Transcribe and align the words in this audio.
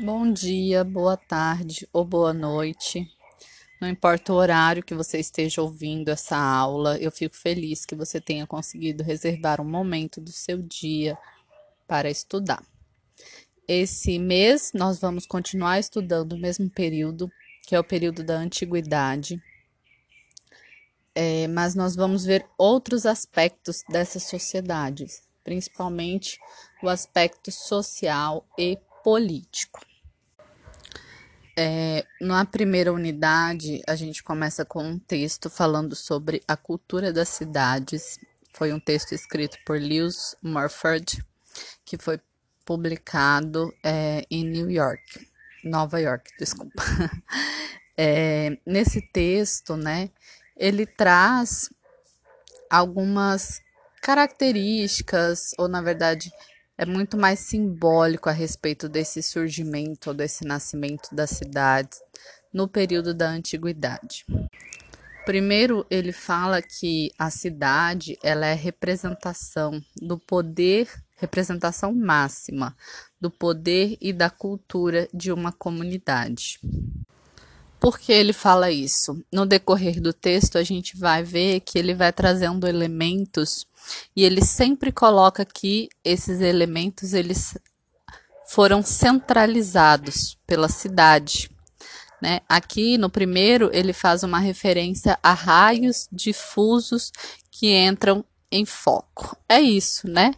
Bom 0.00 0.32
dia, 0.32 0.84
boa 0.84 1.16
tarde 1.16 1.88
ou 1.92 2.04
boa 2.04 2.32
noite. 2.32 3.10
Não 3.80 3.88
importa 3.88 4.32
o 4.32 4.36
horário 4.36 4.80
que 4.80 4.94
você 4.94 5.18
esteja 5.18 5.60
ouvindo 5.60 6.08
essa 6.08 6.36
aula, 6.36 6.96
eu 6.98 7.10
fico 7.10 7.34
feliz 7.34 7.84
que 7.84 7.96
você 7.96 8.20
tenha 8.20 8.46
conseguido 8.46 9.02
reservar 9.02 9.60
um 9.60 9.68
momento 9.68 10.20
do 10.20 10.30
seu 10.30 10.62
dia 10.62 11.18
para 11.88 12.08
estudar. 12.08 12.62
Esse 13.66 14.20
mês 14.20 14.70
nós 14.72 15.00
vamos 15.00 15.26
continuar 15.26 15.80
estudando 15.80 16.34
o 16.34 16.38
mesmo 16.38 16.70
período, 16.70 17.28
que 17.66 17.74
é 17.74 17.80
o 17.80 17.84
período 17.84 18.22
da 18.22 18.36
antiguidade, 18.38 19.42
é, 21.12 21.48
mas 21.48 21.74
nós 21.74 21.96
vamos 21.96 22.24
ver 22.24 22.46
outros 22.56 23.04
aspectos 23.04 23.82
dessas 23.88 24.22
sociedades, 24.22 25.22
principalmente 25.42 26.38
o 26.84 26.88
aspecto 26.88 27.50
social 27.50 28.46
e 28.56 28.78
político. 29.08 29.80
É, 31.56 32.04
na 32.20 32.44
primeira 32.44 32.92
unidade, 32.92 33.80
a 33.88 33.96
gente 33.96 34.22
começa 34.22 34.66
com 34.66 34.84
um 34.84 34.98
texto 34.98 35.48
falando 35.48 35.96
sobre 35.96 36.42
a 36.46 36.58
cultura 36.58 37.10
das 37.10 37.30
cidades. 37.30 38.18
Foi 38.52 38.70
um 38.70 38.78
texto 38.78 39.12
escrito 39.12 39.56
por 39.64 39.80
Lewis 39.80 40.36
Murford, 40.42 41.24
que 41.86 41.96
foi 41.96 42.20
publicado 42.66 43.74
é, 43.82 44.26
em 44.30 44.44
New 44.44 44.70
York, 44.70 45.26
Nova 45.64 45.98
York, 45.98 46.30
desculpa. 46.38 46.82
É, 48.00 48.56
nesse 48.64 49.02
texto, 49.10 49.76
né, 49.76 50.08
ele 50.56 50.86
traz 50.86 51.68
algumas 52.70 53.60
características, 54.00 55.50
ou 55.58 55.66
na 55.66 55.82
verdade, 55.82 56.30
é 56.78 56.86
muito 56.86 57.16
mais 57.16 57.40
simbólico 57.40 58.28
a 58.28 58.32
respeito 58.32 58.88
desse 58.88 59.20
surgimento, 59.20 60.14
desse 60.14 60.44
nascimento 60.44 61.12
das 61.12 61.30
cidades 61.30 62.00
no 62.54 62.68
período 62.68 63.12
da 63.12 63.28
antiguidade. 63.28 64.24
Primeiro, 65.26 65.84
ele 65.90 66.12
fala 66.12 66.62
que 66.62 67.10
a 67.18 67.28
cidade 67.28 68.16
ela 68.22 68.46
é 68.46 68.54
representação 68.54 69.82
do 70.00 70.16
poder, 70.16 70.88
representação 71.16 71.92
máxima 71.92 72.74
do 73.20 73.30
poder 73.30 73.98
e 74.00 74.12
da 74.12 74.30
cultura 74.30 75.08
de 75.12 75.32
uma 75.32 75.52
comunidade. 75.52 76.60
Por 77.80 77.98
que 77.98 78.12
ele 78.12 78.32
fala 78.32 78.70
isso? 78.70 79.24
No 79.32 79.46
decorrer 79.46 80.00
do 80.00 80.12
texto, 80.12 80.58
a 80.58 80.64
gente 80.64 80.96
vai 80.96 81.22
ver 81.22 81.60
que 81.60 81.78
ele 81.78 81.94
vai 81.94 82.12
trazendo 82.12 82.66
elementos 82.66 83.66
e 84.14 84.24
ele 84.24 84.44
sempre 84.44 84.90
coloca 84.90 85.44
que 85.44 85.88
esses 86.04 86.40
elementos 86.40 87.14
eles 87.14 87.56
foram 88.48 88.82
centralizados 88.82 90.36
pela 90.46 90.68
cidade. 90.68 91.50
Né? 92.20 92.40
Aqui 92.48 92.98
no 92.98 93.08
primeiro 93.08 93.70
ele 93.72 93.92
faz 93.92 94.24
uma 94.24 94.40
referência 94.40 95.16
a 95.22 95.32
raios 95.32 96.08
difusos 96.10 97.12
que 97.50 97.72
entram 97.76 98.24
em 98.50 98.64
foco. 98.64 99.36
É 99.48 99.60
isso, 99.60 100.08
né? 100.08 100.34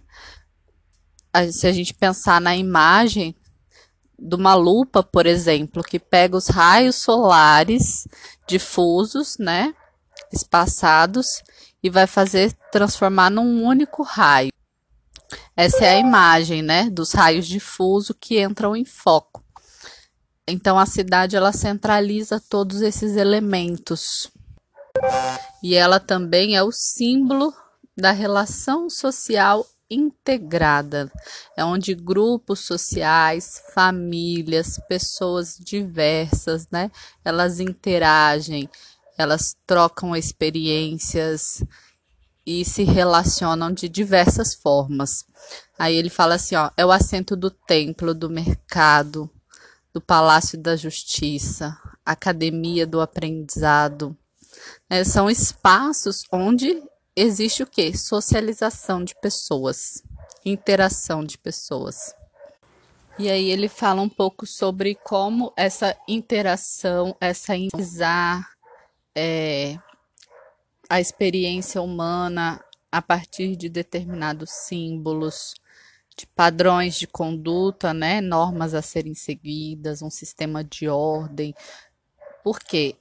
Se 1.52 1.66
a 1.66 1.72
gente 1.72 1.94
pensar 1.94 2.40
na 2.40 2.56
imagem 2.56 3.34
de 4.20 4.36
uma 4.36 4.54
lupa, 4.54 5.02
por 5.02 5.26
exemplo, 5.26 5.82
que 5.82 5.98
pega 5.98 6.36
os 6.36 6.48
raios 6.48 6.96
solares 6.96 8.06
difusos, 8.46 9.38
né? 9.38 9.74
Espaçados 10.32 11.42
e 11.82 11.88
vai 11.88 12.06
fazer 12.06 12.52
transformar 12.70 13.30
num 13.30 13.64
único 13.64 14.02
raio. 14.02 14.52
Essa 15.56 15.84
é 15.84 15.96
a 15.96 15.98
imagem, 15.98 16.62
né, 16.62 16.90
dos 16.90 17.12
raios 17.12 17.46
difusos 17.46 18.16
que 18.18 18.40
entram 18.40 18.76
em 18.76 18.84
foco. 18.84 19.42
Então 20.46 20.78
a 20.78 20.86
cidade 20.86 21.36
ela 21.36 21.52
centraliza 21.52 22.40
todos 22.40 22.82
esses 22.82 23.16
elementos. 23.16 24.30
E 25.62 25.74
ela 25.74 26.00
também 26.00 26.56
é 26.56 26.62
o 26.62 26.72
símbolo 26.72 27.54
da 27.96 28.10
relação 28.10 28.90
social 28.90 29.64
integrada, 29.90 31.10
é 31.56 31.64
onde 31.64 31.94
grupos 31.94 32.60
sociais, 32.60 33.62
famílias, 33.74 34.78
pessoas 34.88 35.58
diversas, 35.58 36.68
né, 36.70 36.90
elas 37.24 37.60
interagem, 37.60 38.68
elas 39.18 39.56
trocam 39.66 40.14
experiências 40.14 41.62
e 42.46 42.64
se 42.64 42.84
relacionam 42.84 43.72
de 43.72 43.88
diversas 43.88 44.54
formas. 44.54 45.24
Aí 45.78 45.94
ele 45.94 46.10
fala 46.10 46.34
assim, 46.36 46.54
ó, 46.54 46.70
é 46.76 46.84
o 46.84 46.90
assento 46.90 47.36
do 47.36 47.50
templo, 47.50 48.14
do 48.14 48.30
mercado, 48.30 49.30
do 49.92 50.00
palácio 50.00 50.58
da 50.58 50.76
justiça, 50.76 51.76
academia 52.04 52.86
do 52.86 53.00
aprendizado. 53.00 54.16
É, 54.88 55.04
são 55.04 55.30
espaços 55.30 56.24
onde 56.32 56.82
existe 57.14 57.62
o 57.62 57.66
que? 57.66 57.96
Socialização 57.96 59.04
de 59.04 59.14
pessoas, 59.14 60.02
interação 60.44 61.24
de 61.24 61.38
pessoas. 61.38 62.14
E 63.18 63.28
aí 63.28 63.50
ele 63.50 63.68
fala 63.68 64.00
um 64.00 64.08
pouco 64.08 64.46
sobre 64.46 64.94
como 64.94 65.52
essa 65.56 65.96
interação, 66.08 67.14
essa 67.20 67.54
inizar, 67.54 68.50
é, 69.14 69.78
a 70.88 71.00
experiência 71.00 71.82
humana 71.82 72.64
a 72.90 73.02
partir 73.02 73.56
de 73.56 73.68
determinados 73.68 74.50
símbolos, 74.50 75.54
de 76.16 76.26
padrões 76.26 76.96
de 76.96 77.06
conduta, 77.06 77.94
né, 77.94 78.20
normas 78.20 78.74
a 78.74 78.82
serem 78.82 79.14
seguidas, 79.14 80.02
um 80.02 80.10
sistema 80.10 80.64
de 80.64 80.88
ordem. 80.88 81.54
Porque 82.42 82.96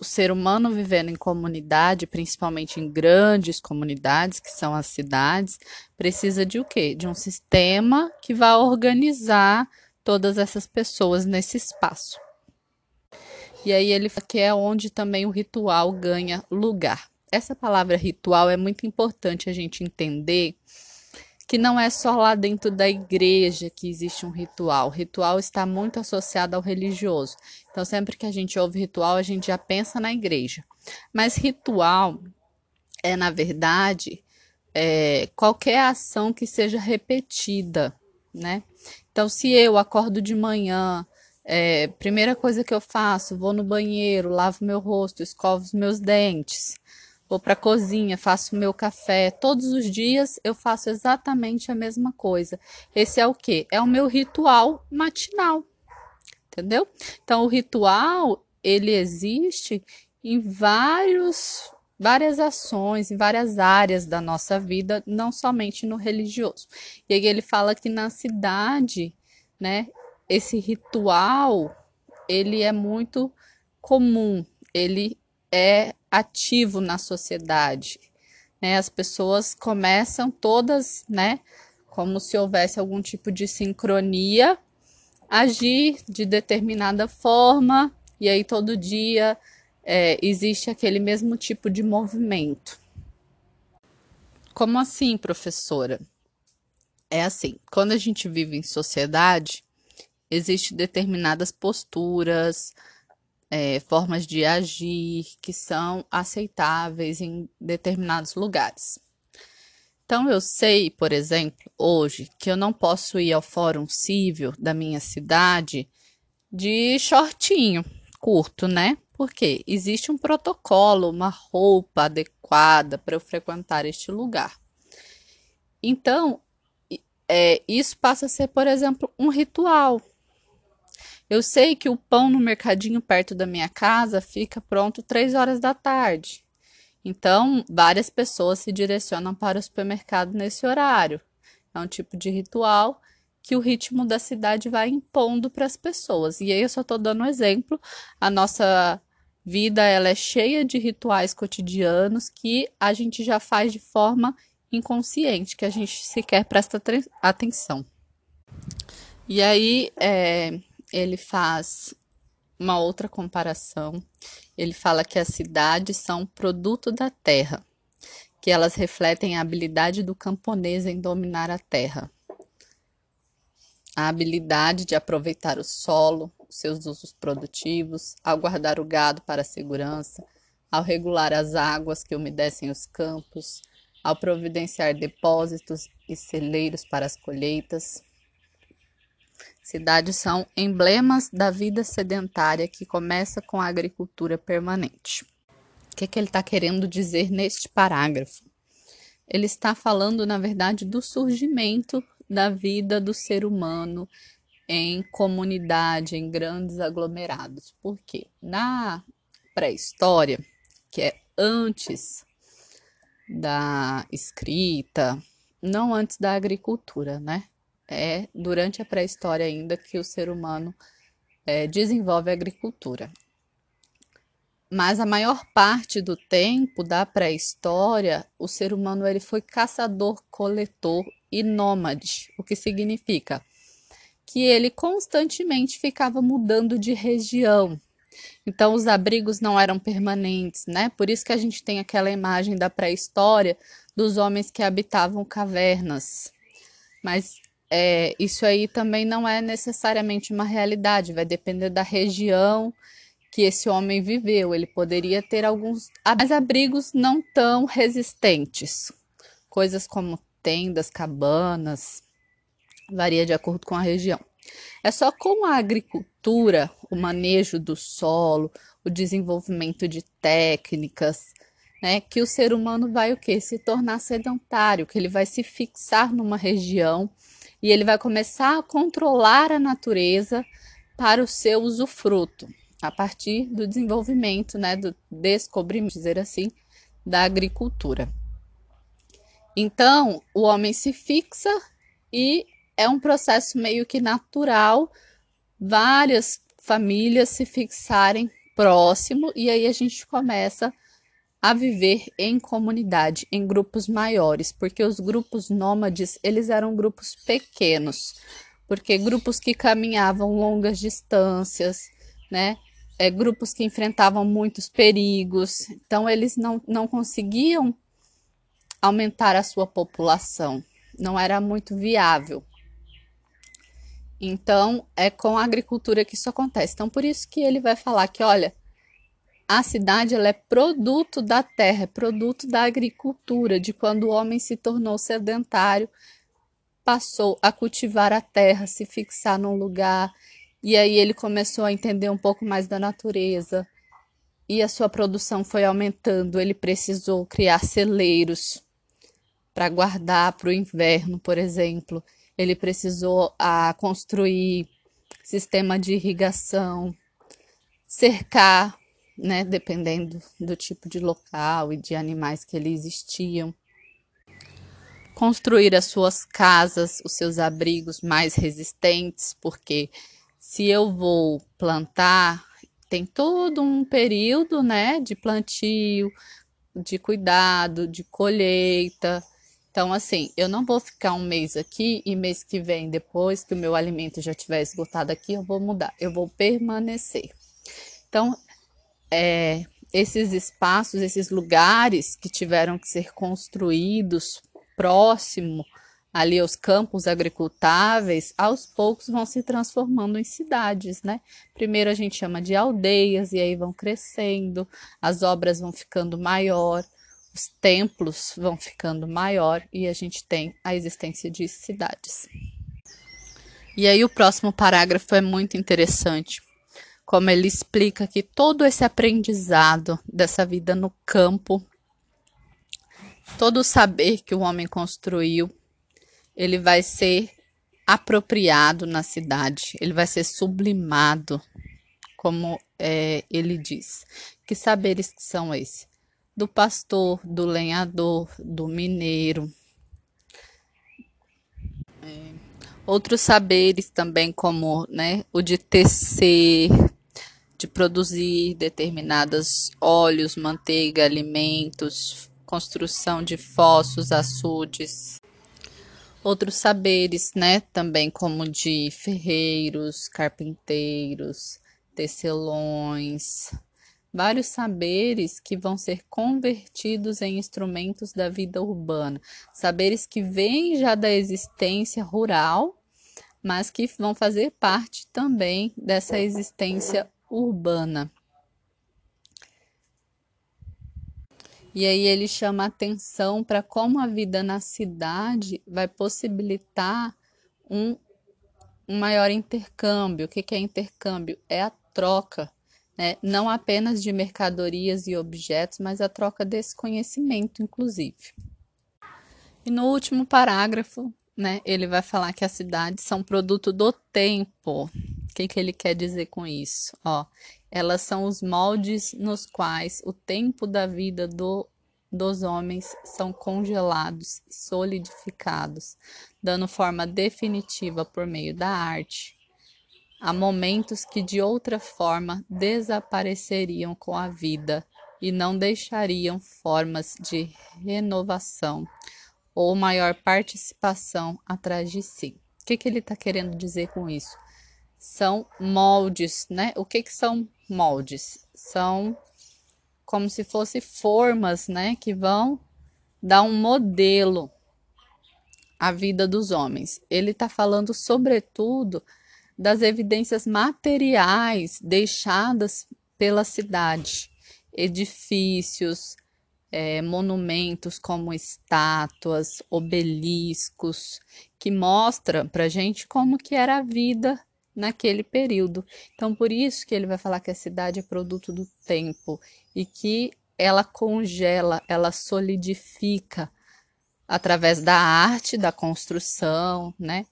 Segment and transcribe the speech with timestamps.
[0.00, 5.58] o ser humano vivendo em comunidade, principalmente em grandes comunidades, que são as cidades,
[5.96, 6.94] precisa de o quê?
[6.94, 9.68] De um sistema que vá organizar
[10.02, 12.18] todas essas pessoas nesse espaço.
[13.64, 17.10] E aí ele fala que é onde também o ritual ganha lugar.
[17.30, 20.56] Essa palavra ritual é muito importante a gente entender
[21.50, 24.86] que não é só lá dentro da igreja que existe um ritual.
[24.86, 27.36] O ritual está muito associado ao religioso.
[27.68, 30.62] Então, sempre que a gente ouve ritual, a gente já pensa na igreja.
[31.12, 32.22] Mas ritual
[33.02, 34.22] é, na verdade,
[34.72, 37.92] é, qualquer ação que seja repetida,
[38.32, 38.62] né?
[39.10, 41.04] Então, se eu acordo de manhã,
[41.44, 45.98] é, primeira coisa que eu faço, vou no banheiro, lavo meu rosto, escovo os meus
[45.98, 46.76] dentes,
[47.30, 49.30] vou para a cozinha, faço meu café.
[49.30, 52.58] Todos os dias eu faço exatamente a mesma coisa.
[52.92, 53.68] Esse é o que?
[53.70, 55.64] É o meu ritual matinal.
[56.48, 56.88] Entendeu?
[57.22, 59.80] Então, o ritual, ele existe
[60.24, 61.70] em vários
[62.02, 66.66] várias ações em várias áreas da nossa vida, não somente no religioso.
[67.06, 69.14] E aí ele fala que na cidade,
[69.60, 69.86] né,
[70.26, 71.76] esse ritual
[72.26, 73.30] ele é muito
[73.82, 74.42] comum,
[74.72, 75.18] ele
[75.52, 78.00] é ativo na sociedade.
[78.60, 78.76] Né?
[78.76, 81.40] As pessoas começam todas, né,
[81.86, 84.58] como se houvesse algum tipo de sincronia,
[85.28, 89.36] agir de determinada forma, e aí todo dia
[89.82, 92.78] é, existe aquele mesmo tipo de movimento.
[94.52, 96.00] Como assim, professora?
[97.08, 99.64] É assim, quando a gente vive em sociedade,
[100.30, 102.74] existem determinadas posturas,
[103.50, 108.98] é, formas de agir que são aceitáveis em determinados lugares.
[110.04, 114.74] Então eu sei, por exemplo, hoje que eu não posso ir ao Fórum Civil da
[114.74, 115.88] minha cidade
[116.52, 117.84] de shortinho
[118.18, 118.98] curto, né?
[119.14, 124.58] Porque existe um protocolo, uma roupa adequada para eu frequentar este lugar.
[125.82, 126.40] Então,
[127.28, 130.00] é, isso passa a ser, por exemplo, um ritual.
[131.30, 135.60] Eu sei que o pão no mercadinho perto da minha casa fica pronto três horas
[135.60, 136.44] da tarde.
[137.04, 141.20] Então, várias pessoas se direcionam para o supermercado nesse horário.
[141.72, 143.00] É um tipo de ritual
[143.42, 146.40] que o ritmo da cidade vai impondo para as pessoas.
[146.40, 147.80] E aí eu só estou dando um exemplo.
[148.20, 149.00] A nossa
[149.46, 154.36] vida ela é cheia de rituais cotidianos que a gente já faz de forma
[154.70, 156.82] inconsciente, que a gente sequer presta
[157.22, 157.84] atenção.
[159.28, 160.60] E aí é,
[160.92, 161.94] ele faz
[162.58, 164.02] uma outra comparação.
[164.56, 167.64] Ele fala que as cidades são produto da terra,
[168.40, 172.10] que elas refletem a habilidade do camponês em dominar a terra.
[173.96, 179.44] A habilidade de aproveitar o solo, seus usos produtivos, ao guardar o gado para a
[179.44, 180.24] segurança,
[180.70, 183.62] ao regular as águas que umedecem os campos,
[184.02, 188.02] ao providenciar depósitos e celeiros para as colheitas,
[189.70, 195.24] Cidades são emblemas da vida sedentária que começa com a agricultura permanente.
[195.92, 198.42] O que, é que ele está querendo dizer neste parágrafo?
[199.28, 204.08] Ele está falando, na verdade, do surgimento da vida do ser humano
[204.68, 207.72] em comunidade, em grandes aglomerados.
[207.80, 208.26] Por quê?
[208.42, 209.04] Na
[209.54, 210.44] pré-história,
[210.90, 212.24] que é antes
[213.28, 215.16] da escrita,
[215.62, 217.44] não antes da agricultura, né?
[217.90, 220.72] É durante a pré-história ainda que o ser humano
[221.44, 223.10] é, desenvolve a agricultura.
[224.72, 231.04] Mas a maior parte do tempo da pré-história, o ser humano ele foi caçador, coletor
[231.30, 233.44] e nômade, o que significa
[234.32, 237.80] que ele constantemente ficava mudando de região.
[238.46, 240.88] Então os abrigos não eram permanentes, né?
[240.96, 243.58] Por isso que a gente tem aquela imagem da pré-história
[243.96, 246.32] dos homens que habitavam cavernas.
[247.02, 247.39] Mas
[247.70, 252.74] é, isso aí também não é necessariamente uma realidade, vai depender da região
[253.30, 254.52] que esse homem viveu.
[254.52, 258.90] Ele poderia ter alguns abrigos não tão resistentes,
[259.48, 262.02] coisas como tendas, cabanas,
[262.90, 264.18] varia de acordo com a região.
[264.82, 268.50] É só com a agricultura, o manejo do solo,
[268.84, 271.32] o desenvolvimento de técnicas,
[271.82, 275.42] né, que o ser humano vai o que se tornar sedentário, que ele vai se
[275.42, 277.08] fixar numa região
[277.62, 280.44] e ele vai começar a controlar a natureza
[280.96, 282.48] para o seu usufruto,
[282.82, 286.50] a partir do desenvolvimento, né, do descobrimento, dizer assim,
[287.04, 288.12] da agricultura.
[289.56, 291.50] Então, o homem se fixa
[292.12, 292.46] e
[292.76, 294.90] é um processo meio que natural
[295.60, 300.72] várias famílias se fixarem próximo e aí a gente começa a
[301.54, 308.20] viver em comunidade, em grupos maiores, porque os grupos nômades, eles eram grupos pequenos,
[308.68, 311.88] porque grupos que caminhavam longas distâncias,
[312.30, 312.56] né?
[312.98, 317.74] É, grupos que enfrentavam muitos perigos, então eles não, não conseguiam
[318.82, 320.62] aumentar a sua população,
[320.98, 322.44] não era muito viável.
[324.20, 326.74] Então, é com a agricultura que isso acontece.
[326.74, 328.54] Então, por isso que ele vai falar que, olha,
[329.52, 334.56] a cidade é produto da terra, é produto da agricultura, de quando o homem se
[334.56, 335.88] tornou sedentário,
[336.84, 340.12] passou a cultivar a terra, se fixar num lugar,
[340.62, 343.66] e aí ele começou a entender um pouco mais da natureza,
[344.48, 346.40] e a sua produção foi aumentando.
[346.40, 348.62] Ele precisou criar celeiros
[349.52, 352.00] para guardar para o inverno, por exemplo.
[352.38, 354.68] Ele precisou a, construir
[355.24, 356.94] sistema de irrigação,
[357.84, 358.79] cercar
[359.22, 363.54] né, dependendo do tipo de local e de animais que ali existiam.
[365.14, 369.90] Construir as suas casas, os seus abrigos mais resistentes, porque
[370.38, 372.42] se eu vou plantar,
[372.88, 376.10] tem todo um período, né, de plantio,
[376.74, 379.22] de cuidado, de colheita.
[379.70, 383.54] Então, assim, eu não vou ficar um mês aqui e mês que vem, depois que
[383.54, 387.30] o meu alimento já estiver esgotado aqui, eu vou mudar, eu vou permanecer.
[388.08, 388.36] Então,
[389.10, 394.42] é, esses espaços, esses lugares que tiveram que ser construídos
[394.76, 395.64] próximo
[396.12, 401.20] ali aos campos agricultáveis, aos poucos vão se transformando em cidades, né?
[401.54, 404.66] Primeiro a gente chama de aldeias e aí vão crescendo,
[405.00, 406.84] as obras vão ficando maior,
[407.32, 412.28] os templos vão ficando maior e a gente tem a existência de cidades.
[413.76, 416.42] E aí o próximo parágrafo é muito interessante,
[417.10, 421.60] como ele explica que todo esse aprendizado dessa vida no campo,
[423.36, 425.50] todo o saber que o homem construiu,
[426.36, 427.28] ele vai ser
[427.84, 431.42] apropriado na cidade, ele vai ser sublimado,
[432.16, 434.04] como é, ele diz.
[434.46, 435.88] Que saberes são esses?
[436.36, 439.52] Do pastor, do lenhador, do mineiro.
[442.04, 442.32] É,
[442.86, 446.70] outros saberes também, como né, o de tecer,
[447.60, 455.20] de produzir determinados óleos, manteiga, alimentos, construção de fossos, açudes,
[456.24, 461.60] outros saberes, né, também como de ferreiros, carpinteiros,
[461.94, 463.52] tecelões,
[464.10, 469.20] vários saberes que vão ser convertidos em instrumentos da vida urbana,
[469.52, 472.74] saberes que vêm já da existência rural,
[473.42, 478.10] mas que vão fazer parte também dessa existência urbana.
[481.72, 487.16] E aí ele chama atenção para como a vida na cidade vai possibilitar
[487.70, 487.96] um,
[488.88, 490.26] um maior intercâmbio.
[490.26, 491.38] O que, que é intercâmbio?
[491.48, 492.50] É a troca,
[492.98, 493.16] né?
[493.22, 498.34] não apenas de mercadorias e objetos, mas a troca desse conhecimento, inclusive.
[499.64, 504.90] E no último parágrafo, né, ele vai falar que as cidades são produto do tempo.
[505.30, 506.96] O que, que ele quer dizer com isso?
[507.04, 507.24] Ó,
[507.70, 511.68] elas são os moldes nos quais o tempo da vida do,
[512.10, 515.96] dos homens são congelados solidificados,
[516.42, 519.38] dando forma definitiva por meio da arte.
[520.20, 524.84] Há momentos que de outra forma desapareceriam com a vida
[525.22, 528.84] e não deixariam formas de renovação
[529.54, 532.36] ou maior participação atrás de si.
[532.60, 534.36] O que, que ele está querendo dizer com isso?
[535.00, 536.74] São moldes, né?
[536.76, 538.46] O que, que são moldes.
[538.54, 539.16] São
[540.04, 542.60] como se fossem formas, né, que vão
[543.22, 544.50] dar um modelo
[545.78, 547.00] à vida dos homens.
[547.08, 549.02] Ele está falando, sobretudo,
[549.56, 554.28] das evidências materiais deixadas pela cidade,
[554.72, 556.16] edifícios,
[556.70, 561.20] é, monumentos como estátuas, obeliscos,
[561.58, 564.38] que mostra para gente como que era a vida
[564.80, 565.84] naquele período.
[566.14, 569.40] Então, por isso que ele vai falar que a cidade é produto do tempo
[569.74, 573.50] e que ela congela, ela solidifica
[574.26, 577.26] através da arte, da construção, né?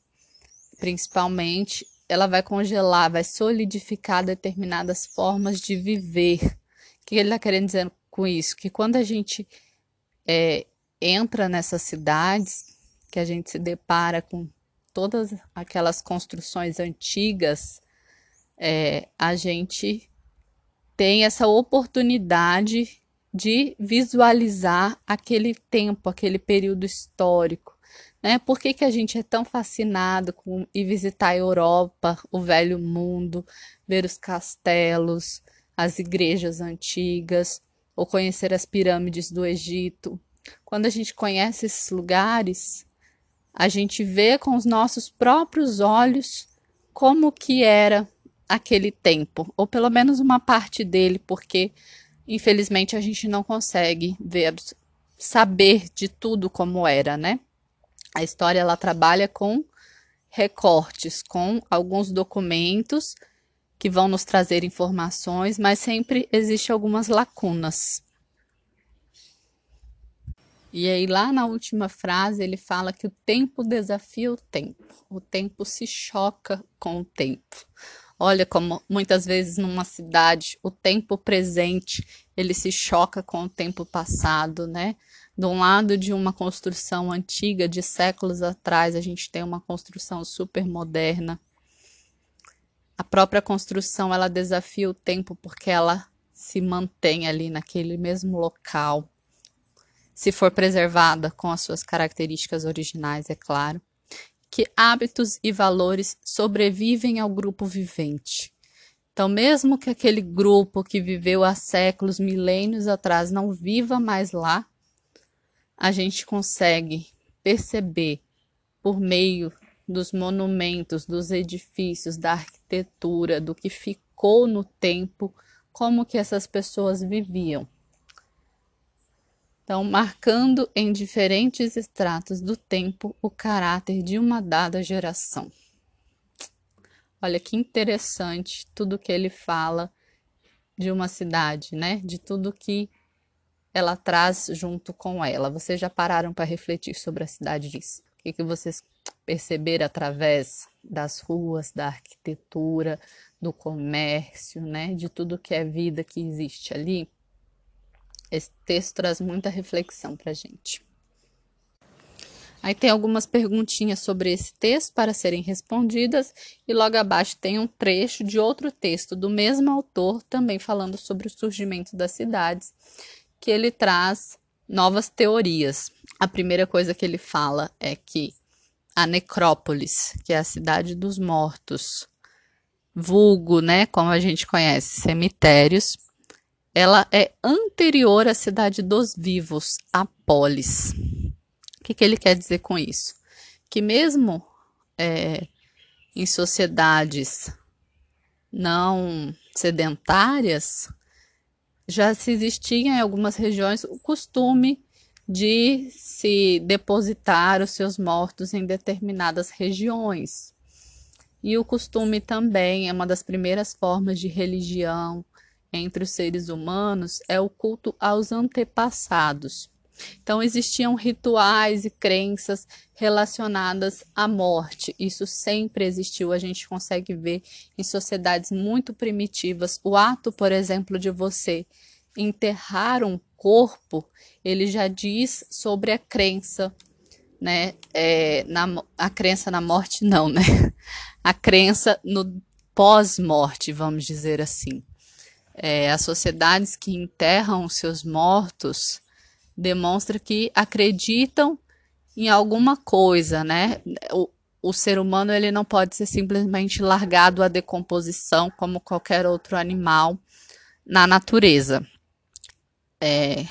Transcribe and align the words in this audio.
Principalmente, 0.78 1.86
ela 2.08 2.26
vai 2.26 2.42
congelar, 2.42 3.10
vai 3.10 3.24
solidificar 3.24 4.24
determinadas 4.24 5.06
formas 5.06 5.60
de 5.60 5.76
viver. 5.76 6.40
O 7.02 7.06
que 7.06 7.16
ele 7.16 7.28
está 7.28 7.38
querendo 7.38 7.66
dizer 7.66 7.90
com 8.10 8.26
isso? 8.26 8.56
Que 8.56 8.70
quando 8.70 8.96
a 8.96 9.02
gente 9.02 9.46
é, 10.26 10.66
entra 11.00 11.48
nessas 11.48 11.82
cidades, 11.82 12.76
que 13.10 13.18
a 13.18 13.24
gente 13.24 13.50
se 13.50 13.58
depara 13.58 14.20
com 14.20 14.48
todas 14.92 15.34
aquelas 15.54 16.02
construções 16.02 16.80
antigas, 16.80 17.80
é, 18.56 19.08
a 19.18 19.34
gente 19.36 20.10
tem 20.96 21.24
essa 21.24 21.46
oportunidade 21.46 23.00
de 23.32 23.76
visualizar 23.78 25.00
aquele 25.06 25.54
tempo, 25.70 26.08
aquele 26.08 26.38
período 26.38 26.84
histórico. 26.84 27.78
Né? 28.22 28.38
Por 28.38 28.58
que, 28.58 28.74
que 28.74 28.84
a 28.84 28.90
gente 28.90 29.16
é 29.16 29.22
tão 29.22 29.44
fascinado 29.44 30.32
com 30.32 30.66
ir 30.74 30.84
visitar 30.84 31.28
a 31.28 31.36
Europa, 31.36 32.18
o 32.32 32.40
velho 32.40 32.78
mundo, 32.78 33.46
ver 33.86 34.04
os 34.04 34.18
castelos, 34.18 35.42
as 35.76 35.98
igrejas 35.98 36.60
antigas, 36.60 37.62
ou 37.94 38.04
conhecer 38.04 38.52
as 38.52 38.64
pirâmides 38.64 39.30
do 39.30 39.46
Egito? 39.46 40.18
Quando 40.64 40.86
a 40.86 40.90
gente 40.90 41.14
conhece 41.14 41.66
esses 41.66 41.90
lugares, 41.90 42.87
a 43.58 43.66
gente 43.66 44.04
vê 44.04 44.38
com 44.38 44.54
os 44.54 44.64
nossos 44.64 45.10
próprios 45.10 45.80
olhos 45.80 46.48
como 46.94 47.32
que 47.32 47.64
era 47.64 48.08
aquele 48.48 48.92
tempo, 48.92 49.52
ou 49.56 49.66
pelo 49.66 49.90
menos 49.90 50.20
uma 50.20 50.38
parte 50.38 50.84
dele, 50.84 51.18
porque 51.18 51.72
infelizmente 52.26 52.94
a 52.94 53.00
gente 53.00 53.26
não 53.26 53.42
consegue 53.42 54.16
ver, 54.20 54.54
saber 55.18 55.88
de 55.92 56.08
tudo 56.08 56.48
como 56.48 56.86
era, 56.86 57.16
né? 57.16 57.40
A 58.14 58.22
história 58.22 58.60
ela 58.60 58.76
trabalha 58.76 59.26
com 59.26 59.64
recortes, 60.28 61.20
com 61.20 61.60
alguns 61.68 62.12
documentos 62.12 63.16
que 63.76 63.90
vão 63.90 64.06
nos 64.06 64.24
trazer 64.24 64.62
informações, 64.62 65.58
mas 65.58 65.80
sempre 65.80 66.28
existe 66.30 66.70
algumas 66.70 67.08
lacunas. 67.08 68.04
E 70.70 70.86
aí, 70.88 71.06
lá 71.06 71.32
na 71.32 71.46
última 71.46 71.88
frase, 71.88 72.42
ele 72.42 72.56
fala 72.56 72.92
que 72.92 73.06
o 73.06 73.12
tempo 73.24 73.62
desafia 73.62 74.30
o 74.30 74.36
tempo, 74.36 74.84
o 75.08 75.18
tempo 75.18 75.64
se 75.64 75.86
choca 75.86 76.62
com 76.78 77.00
o 77.00 77.04
tempo. 77.04 77.56
Olha 78.18 78.44
como 78.44 78.82
muitas 78.88 79.24
vezes 79.24 79.56
numa 79.56 79.84
cidade 79.84 80.58
o 80.62 80.72
tempo 80.72 81.16
presente 81.16 82.04
ele 82.36 82.52
se 82.52 82.72
choca 82.72 83.22
com 83.22 83.44
o 83.44 83.48
tempo 83.48 83.86
passado, 83.86 84.66
né? 84.66 84.96
De 85.36 85.46
um 85.46 85.60
lado 85.60 85.96
de 85.96 86.12
uma 86.12 86.32
construção 86.32 87.12
antiga 87.12 87.68
de 87.68 87.80
séculos 87.80 88.42
atrás, 88.42 88.96
a 88.96 89.00
gente 89.00 89.30
tem 89.30 89.42
uma 89.42 89.60
construção 89.60 90.24
super 90.24 90.66
moderna. 90.66 91.40
A 92.96 93.04
própria 93.04 93.40
construção 93.40 94.12
ela 94.12 94.28
desafia 94.28 94.90
o 94.90 94.94
tempo 94.94 95.36
porque 95.36 95.70
ela 95.70 96.06
se 96.34 96.60
mantém 96.60 97.28
ali 97.28 97.48
naquele 97.48 97.96
mesmo 97.96 98.36
local 98.36 99.08
se 100.18 100.32
for 100.32 100.50
preservada 100.50 101.30
com 101.30 101.48
as 101.48 101.60
suas 101.60 101.84
características 101.84 102.64
originais, 102.64 103.30
é 103.30 103.36
claro, 103.36 103.80
que 104.50 104.66
hábitos 104.76 105.38
e 105.44 105.52
valores 105.52 106.16
sobrevivem 106.24 107.20
ao 107.20 107.28
grupo 107.28 107.64
vivente. 107.64 108.52
Então, 109.12 109.28
mesmo 109.28 109.78
que 109.78 109.88
aquele 109.88 110.20
grupo 110.20 110.82
que 110.82 111.00
viveu 111.00 111.44
há 111.44 111.54
séculos, 111.54 112.18
milênios 112.18 112.88
atrás, 112.88 113.30
não 113.30 113.52
viva 113.52 114.00
mais 114.00 114.32
lá, 114.32 114.66
a 115.76 115.92
gente 115.92 116.26
consegue 116.26 117.06
perceber 117.40 118.20
por 118.82 118.98
meio 118.98 119.52
dos 119.86 120.10
monumentos, 120.12 121.06
dos 121.06 121.30
edifícios, 121.30 122.16
da 122.16 122.32
arquitetura, 122.32 123.40
do 123.40 123.54
que 123.54 123.70
ficou 123.70 124.48
no 124.48 124.64
tempo, 124.64 125.32
como 125.72 126.04
que 126.04 126.18
essas 126.18 126.44
pessoas 126.44 127.04
viviam. 127.04 127.68
Então, 129.68 129.84
marcando 129.84 130.66
em 130.74 130.90
diferentes 130.90 131.76
estratos 131.76 132.40
do 132.40 132.56
tempo 132.56 133.14
o 133.20 133.28
caráter 133.28 134.02
de 134.02 134.18
uma 134.18 134.40
dada 134.40 134.82
geração. 134.82 135.52
Olha 137.20 137.38
que 137.38 137.54
interessante 137.54 138.66
tudo 138.74 138.98
que 138.98 139.12
ele 139.12 139.28
fala 139.28 139.92
de 140.78 140.90
uma 140.90 141.06
cidade, 141.06 141.76
né? 141.76 142.00
De 142.02 142.18
tudo 142.18 142.50
que 142.50 142.88
ela 143.74 143.94
traz 143.94 144.48
junto 144.54 144.94
com 144.94 145.22
ela. 145.22 145.50
Vocês 145.50 145.78
já 145.78 145.90
pararam 145.90 146.32
para 146.32 146.46
refletir 146.46 146.94
sobre 146.94 147.24
a 147.24 147.26
cidade 147.26 147.68
disso? 147.68 148.00
O 148.00 148.22
que, 148.22 148.32
que 148.32 148.42
vocês 148.42 148.82
perceberam 149.26 149.84
através 149.84 150.66
das 150.82 151.20
ruas, 151.20 151.72
da 151.72 151.88
arquitetura, 151.88 152.98
do 153.38 153.52
comércio, 153.52 154.62
né? 154.62 154.94
De 154.94 155.10
tudo 155.10 155.38
que 155.38 155.54
é 155.54 155.62
vida 155.62 156.02
que 156.02 156.22
existe 156.22 156.72
ali? 156.72 157.06
Esse 158.30 158.50
texto 158.64 158.96
traz 158.96 159.20
muita 159.20 159.48
reflexão 159.48 160.16
para 160.16 160.30
a 160.30 160.34
gente. 160.34 160.82
Aí 162.62 162.74
tem 162.74 162.90
algumas 162.90 163.24
perguntinhas 163.24 164.00
sobre 164.00 164.32
esse 164.32 164.52
texto 164.54 164.92
para 164.92 165.14
serem 165.14 165.42
respondidas, 165.42 166.34
e 166.66 166.74
logo 166.74 166.96
abaixo 166.96 167.36
tem 167.40 167.58
um 167.58 167.66
trecho 167.66 168.24
de 168.24 168.38
outro 168.38 168.72
texto 168.72 169.14
do 169.14 169.30
mesmo 169.30 169.70
autor, 169.70 170.22
também 170.24 170.58
falando 170.58 170.98
sobre 170.98 171.28
o 171.28 171.30
surgimento 171.30 171.96
das 171.96 172.12
cidades, 172.12 172.74
que 173.40 173.50
ele 173.50 173.70
traz 173.70 174.36
novas 174.68 175.08
teorias. 175.08 175.90
A 176.18 176.26
primeira 176.26 176.66
coisa 176.66 176.94
que 176.94 177.04
ele 177.04 177.18
fala 177.18 177.70
é 177.78 177.94
que 177.94 178.34
a 178.94 179.06
necrópolis, 179.06 180.18
que 180.24 180.32
é 180.32 180.38
a 180.38 180.44
cidade 180.44 180.94
dos 180.96 181.18
mortos, 181.18 182.08
vulgo, 182.92 183.60
né, 183.60 183.86
como 183.86 184.10
a 184.10 184.18
gente 184.18 184.44
conhece, 184.44 185.00
cemitérios, 185.00 185.96
ela 186.78 187.06
é 187.10 187.32
anterior 187.42 188.28
à 188.28 188.34
cidade 188.34 188.82
dos 188.82 189.14
vivos, 189.16 189.78
a 189.92 190.06
polis 190.26 190.94
que, 191.88 191.94
que 191.94 192.04
ele 192.04 192.18
quer 192.18 192.36
dizer 192.36 192.58
com 192.58 192.78
isso? 192.78 193.14
Que 193.70 193.80
mesmo 193.80 194.44
é, 194.98 195.48
em 196.14 196.26
sociedades 196.26 197.50
não 198.52 199.34
sedentárias, 199.56 200.92
já 201.86 202.14
se 202.14 202.30
existia 202.30 202.88
em 202.88 203.00
algumas 203.00 203.36
regiões 203.36 203.84
o 203.84 203.98
costume 203.98 204.84
de 205.26 205.90
se 205.90 206.60
depositar 206.60 207.62
os 207.62 207.70
seus 207.70 207.98
mortos 207.98 208.52
em 208.52 208.66
determinadas 208.66 209.50
regiões. 209.50 210.54
E 211.42 211.56
o 211.56 211.64
costume 211.64 212.20
também 212.20 212.88
é 212.88 212.92
uma 212.92 213.06
das 213.06 213.22
primeiras 213.22 213.72
formas 213.72 214.18
de 214.20 214.28
religião 214.28 215.24
entre 215.72 216.04
os 216.04 216.10
seres 216.10 216.48
humanos 216.48 217.20
é 217.28 217.40
o 217.40 217.48
culto 217.48 217.94
aos 217.98 218.32
antepassados. 218.32 219.70
Então, 220.22 220.42
existiam 220.42 220.94
rituais 220.94 221.84
e 221.84 221.90
crenças 221.90 222.66
relacionadas 222.94 224.04
à 224.14 224.28
morte. 224.28 224.94
Isso 224.98 225.26
sempre 225.26 225.84
existiu. 225.84 226.32
A 226.32 226.38
gente 226.38 226.68
consegue 226.68 227.14
ver 227.14 227.42
em 227.76 227.82
sociedades 227.82 228.50
muito 228.50 228.94
primitivas. 228.94 229.80
O 229.82 229.96
ato, 229.96 230.30
por 230.30 230.52
exemplo, 230.52 230.98
de 230.98 231.10
você 231.10 231.66
enterrar 232.16 233.04
um 233.04 233.18
corpo, 233.36 234.04
ele 234.44 234.66
já 234.66 234.88
diz 234.88 235.44
sobre 235.50 235.92
a 235.92 235.98
crença, 235.98 236.74
né? 237.40 237.74
É, 237.94 238.44
na, 238.44 238.82
a 238.96 239.08
crença 239.08 239.50
na 239.50 239.60
morte, 239.60 240.04
não, 240.04 240.28
né? 240.28 240.42
A 241.22 241.34
crença 241.34 242.00
no 242.02 242.40
pós-morte, 242.74 243.70
vamos 243.70 244.06
dizer 244.06 244.40
assim. 244.40 244.82
É, 245.60 245.90
as 245.90 246.02
sociedades 246.02 246.76
que 246.76 246.94
enterram 246.94 247.68
seus 247.68 248.04
mortos 248.04 249.00
demonstra 249.56 250.18
que 250.18 250.52
acreditam 250.54 251.58
em 252.16 252.28
alguma 252.28 252.76
coisa, 252.76 253.42
né? 253.42 253.82
O, 254.12 254.28
o 254.62 254.72
ser 254.72 254.98
humano 254.98 255.32
ele 255.32 255.50
não 255.50 255.64
pode 255.64 255.96
ser 255.96 256.06
simplesmente 256.06 256.82
largado 256.82 257.42
à 257.42 257.48
decomposição 257.48 258.50
como 258.50 258.80
qualquer 258.80 259.26
outro 259.26 259.56
animal 259.56 260.18
na 260.86 261.06
natureza. 261.06 261.86
É, 263.00 263.46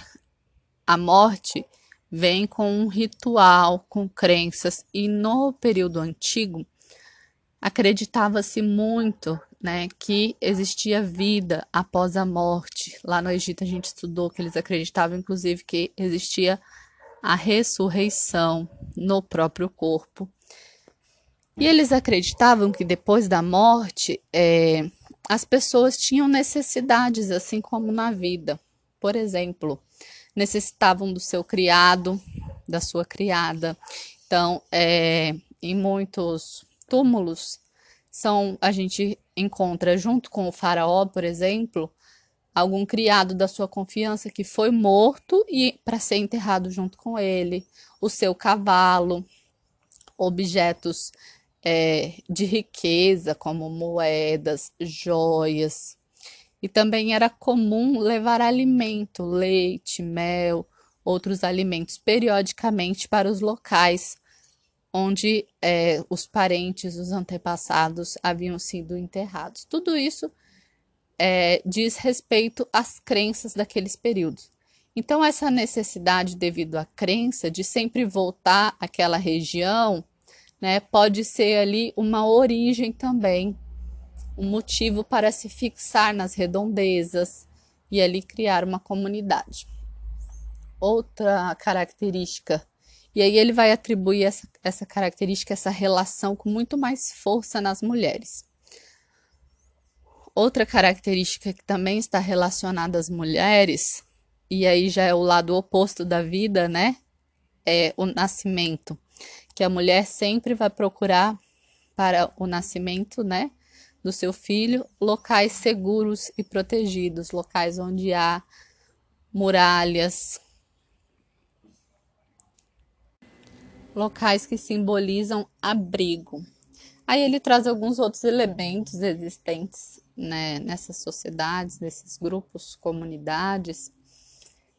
a 0.86 0.98
morte 0.98 1.66
vem 2.12 2.48
com 2.48 2.72
um 2.72 2.88
ritual, 2.88 3.86
com 3.90 4.08
crenças, 4.08 4.86
e 4.94 5.08
no 5.08 5.54
período 5.54 6.00
antigo 6.00 6.66
acreditava-se 7.62 8.62
muito 8.62 9.40
né, 9.62 9.88
que 10.00 10.36
existia 10.40 11.02
vida 11.02 11.68
após 11.74 12.16
a 12.16 12.26
morte. 12.26 12.98
Lá 13.04 13.22
no 13.22 13.32
Egito 13.32 13.64
a 13.64 13.68
gente 13.68 13.86
estudou 13.86 14.30
que 14.30 14.42
eles 14.42 14.56
acreditavam, 14.56 15.18
inclusive, 15.18 15.64
que 15.64 15.92
existia 15.98 16.60
a 17.22 17.36
ressurreição 17.36 18.70
no 18.96 19.22
próprio 19.22 19.70
corpo. 19.70 20.30
E 21.58 21.66
eles 21.66 21.92
acreditavam 21.92 22.72
que 22.72 22.86
depois 22.86 23.28
da 23.28 23.42
morte 23.42 24.22
é, 24.32 24.90
as 25.28 25.44
pessoas 25.44 25.98
tinham 25.98 26.28
necessidades, 26.28 27.32
assim 27.32 27.60
como 27.60 27.92
na 27.92 28.12
vida. 28.12 28.60
Por 29.00 29.16
exemplo, 29.16 29.82
necessitavam 30.36 31.12
do 31.12 31.20
seu 31.20 31.44
criado, 31.44 32.22
da 32.70 32.80
sua 32.80 33.04
criada. 33.04 33.76
Então, 34.28 34.62
é, 34.72 35.36
em 35.62 35.76
muitos 35.76 36.67
túmulos, 36.88 37.60
são 38.10 38.58
a 38.60 38.72
gente 38.72 39.20
encontra 39.36 39.98
junto 39.98 40.30
com 40.30 40.48
o 40.48 40.52
faraó, 40.52 41.06
por 41.06 41.24
exemplo, 41.24 41.92
algum 42.54 42.86
criado 42.86 43.36
da 43.36 43.48
sua 43.48 43.68
confiança 43.68 44.32
que 44.32 44.44
foi 44.44 44.72
morto 44.72 45.46
e 45.48 45.80
para 45.86 46.00
ser 46.00 46.16
enterrado 46.16 46.72
junto 46.72 46.98
com 46.98 47.20
ele, 47.20 47.66
o 48.02 48.10
seu 48.10 48.34
cavalo, 48.34 49.24
objetos 50.18 51.12
é, 51.64 52.14
de 52.28 52.46
riqueza 52.46 53.36
como 53.36 53.70
moedas, 53.70 54.72
joias. 54.80 55.98
E 56.60 56.68
também 56.68 57.14
era 57.14 57.30
comum 57.30 58.00
levar 58.00 58.42
alimento, 58.42 59.24
leite, 59.24 60.02
mel, 60.02 60.68
outros 61.06 61.44
alimentos 61.44 61.98
periodicamente 61.98 63.08
para 63.08 63.30
os 63.30 63.42
locais 63.42 64.18
onde 64.98 65.46
é, 65.62 66.04
os 66.10 66.26
parentes, 66.26 66.96
os 66.96 67.12
antepassados 67.12 68.18
haviam 68.24 68.58
sido 68.58 68.98
enterrados. 68.98 69.64
Tudo 69.64 69.96
isso 69.96 70.32
é, 71.20 71.62
diz 71.64 71.98
respeito 71.98 72.68
às 72.74 73.00
crenças 73.00 73.54
daqueles 73.54 73.96
períodos. 73.96 74.52
Então, 74.96 75.24
essa 75.24 75.52
necessidade, 75.52 76.36
devido 76.36 76.76
à 76.78 76.86
crença, 76.86 77.52
de 77.52 77.64
sempre 77.64 78.04
voltar 78.06 78.76
àquela 78.80 79.18
região, 79.18 80.04
né, 80.60 80.80
pode 80.80 81.24
ser 81.24 81.60
ali 81.60 81.94
uma 81.96 82.28
origem 82.28 82.92
também, 82.92 83.56
um 84.36 84.50
motivo 84.50 85.04
para 85.04 85.32
se 85.32 85.48
fixar 85.48 86.12
nas 86.16 86.34
redondezas 86.34 87.48
e 87.92 88.02
ali 88.02 88.24
criar 88.24 88.64
uma 88.64 88.80
comunidade. 88.80 89.68
Outra 90.80 91.54
característica 91.56 92.66
e 93.18 93.22
aí 93.24 93.36
ele 93.36 93.52
vai 93.52 93.72
atribuir 93.72 94.26
essa, 94.26 94.48
essa 94.64 94.86
característica, 94.86 95.52
essa 95.52 95.72
relação 95.72 96.36
com 96.36 96.52
muito 96.52 96.78
mais 96.78 97.12
força 97.12 97.60
nas 97.60 97.82
mulheres. 97.82 98.46
Outra 100.36 100.68
característica 100.68 101.52
que 101.52 101.64
também 101.64 101.98
está 101.98 102.20
relacionada 102.20 103.00
às 103.00 103.10
mulheres, 103.10 104.04
e 104.52 104.68
aí 104.68 104.88
já 104.88 105.02
é 105.02 105.16
o 105.16 105.24
lado 105.24 105.56
oposto 105.56 106.06
da 106.06 106.22
vida, 106.22 106.70
né? 106.70 106.96
É 107.66 107.92
o 107.98 108.06
nascimento. 108.06 108.96
Que 109.56 109.64
a 109.64 109.70
mulher 109.70 110.06
sempre 110.06 110.54
vai 110.54 110.70
procurar 110.70 111.36
para 111.96 112.32
o 112.38 112.46
nascimento, 112.46 113.24
né? 113.24 113.50
Do 114.04 114.12
seu 114.12 114.32
filho, 114.32 114.86
locais 115.02 115.54
seguros 115.54 116.32
e 116.38 116.44
protegidos, 116.44 117.32
locais 117.32 117.80
onde 117.80 118.14
há 118.14 118.44
muralhas, 119.34 120.40
locais 123.98 124.46
que 124.46 124.58
simbolizam 124.58 125.50
abrigo. 125.62 126.46
Aí 127.06 127.22
ele 127.22 127.40
traz 127.40 127.66
alguns 127.66 128.00
outros 128.00 128.24
elementos 128.24 129.02
existentes 129.02 130.00
né, 130.16 130.60
nessas 130.60 130.98
sociedades, 130.98 131.80
nesses 131.80 132.18
grupos, 132.18 132.76
comunidades, 132.76 133.92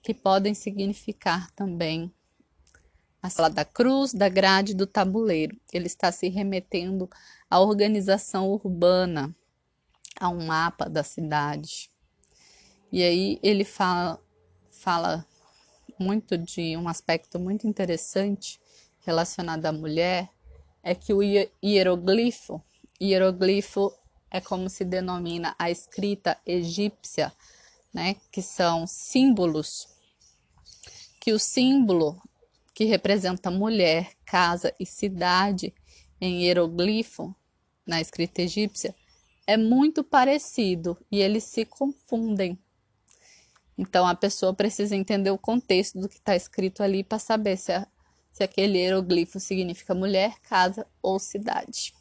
que 0.03 0.15
podem 0.15 0.55
significar 0.55 1.51
também 1.53 2.13
a 3.21 3.29
sala 3.29 3.51
da 3.51 3.65
cruz, 3.65 4.15
da 4.15 4.29
grade 4.29 4.73
do 4.73 4.87
tabuleiro. 4.87 5.59
Ele 5.73 5.87
está 5.87 6.13
se 6.13 6.29
remetendo 6.29 7.11
à 7.51 7.59
organização 7.59 8.49
urbana, 8.49 9.35
a 10.21 10.29
um 10.29 10.47
mapa 10.47 10.89
da 10.89 11.03
cidade. 11.03 11.91
E 12.93 13.03
aí 13.03 13.41
ele 13.43 13.65
fala, 13.65 14.21
fala 14.71 15.27
muito 15.99 16.39
de 16.39 16.77
um 16.77 16.89
aspecto 16.89 17.39
muito 17.41 17.67
interessante 17.67 18.61
relacionado 19.09 19.65
à 19.65 19.73
mulher 19.73 20.29
é 20.83 20.95
que 20.95 21.15
o 21.15 21.23
hieroglifo, 21.23 22.63
hieroglifo 23.01 23.91
é 24.31 24.39
como 24.39 24.69
se 24.69 24.85
denomina 24.85 25.57
a 25.59 25.71
escrita 25.71 26.39
egípcia, 26.45 27.33
né, 27.93 28.17
que 28.31 28.43
são 28.43 28.87
símbolos 28.87 29.89
que 31.19 31.33
o 31.33 31.39
símbolo 31.39 32.21
que 32.75 32.85
representa 32.85 33.51
mulher, 33.51 34.13
casa 34.27 34.75
e 34.79 34.85
cidade 34.85 35.75
em 36.21 36.43
hieroglifo 36.43 37.35
na 37.87 38.03
escrita 38.03 38.43
egípcia 38.43 38.95
é 39.47 39.57
muito 39.57 40.05
parecido 40.05 40.99
e 41.11 41.19
eles 41.21 41.45
se 41.45 41.65
confundem. 41.65 42.59
Então 43.77 44.07
a 44.07 44.15
pessoa 44.15 44.53
precisa 44.53 44.95
entender 44.95 45.31
o 45.31 45.39
contexto 45.39 45.99
do 45.99 46.11
que 46.11 46.17
está 46.17 46.37
escrito 46.37 46.83
ali 46.83 47.03
para 47.03 47.19
saber 47.19 47.57
se, 47.57 47.73
a, 47.73 47.87
se 48.39 48.45
aquele 48.45 48.79
hieroglifo 48.79 49.41
significa 49.41 49.95
mulher, 49.97 50.39
casa 50.49 50.87
ou 51.03 51.19
cidade. 51.19 51.93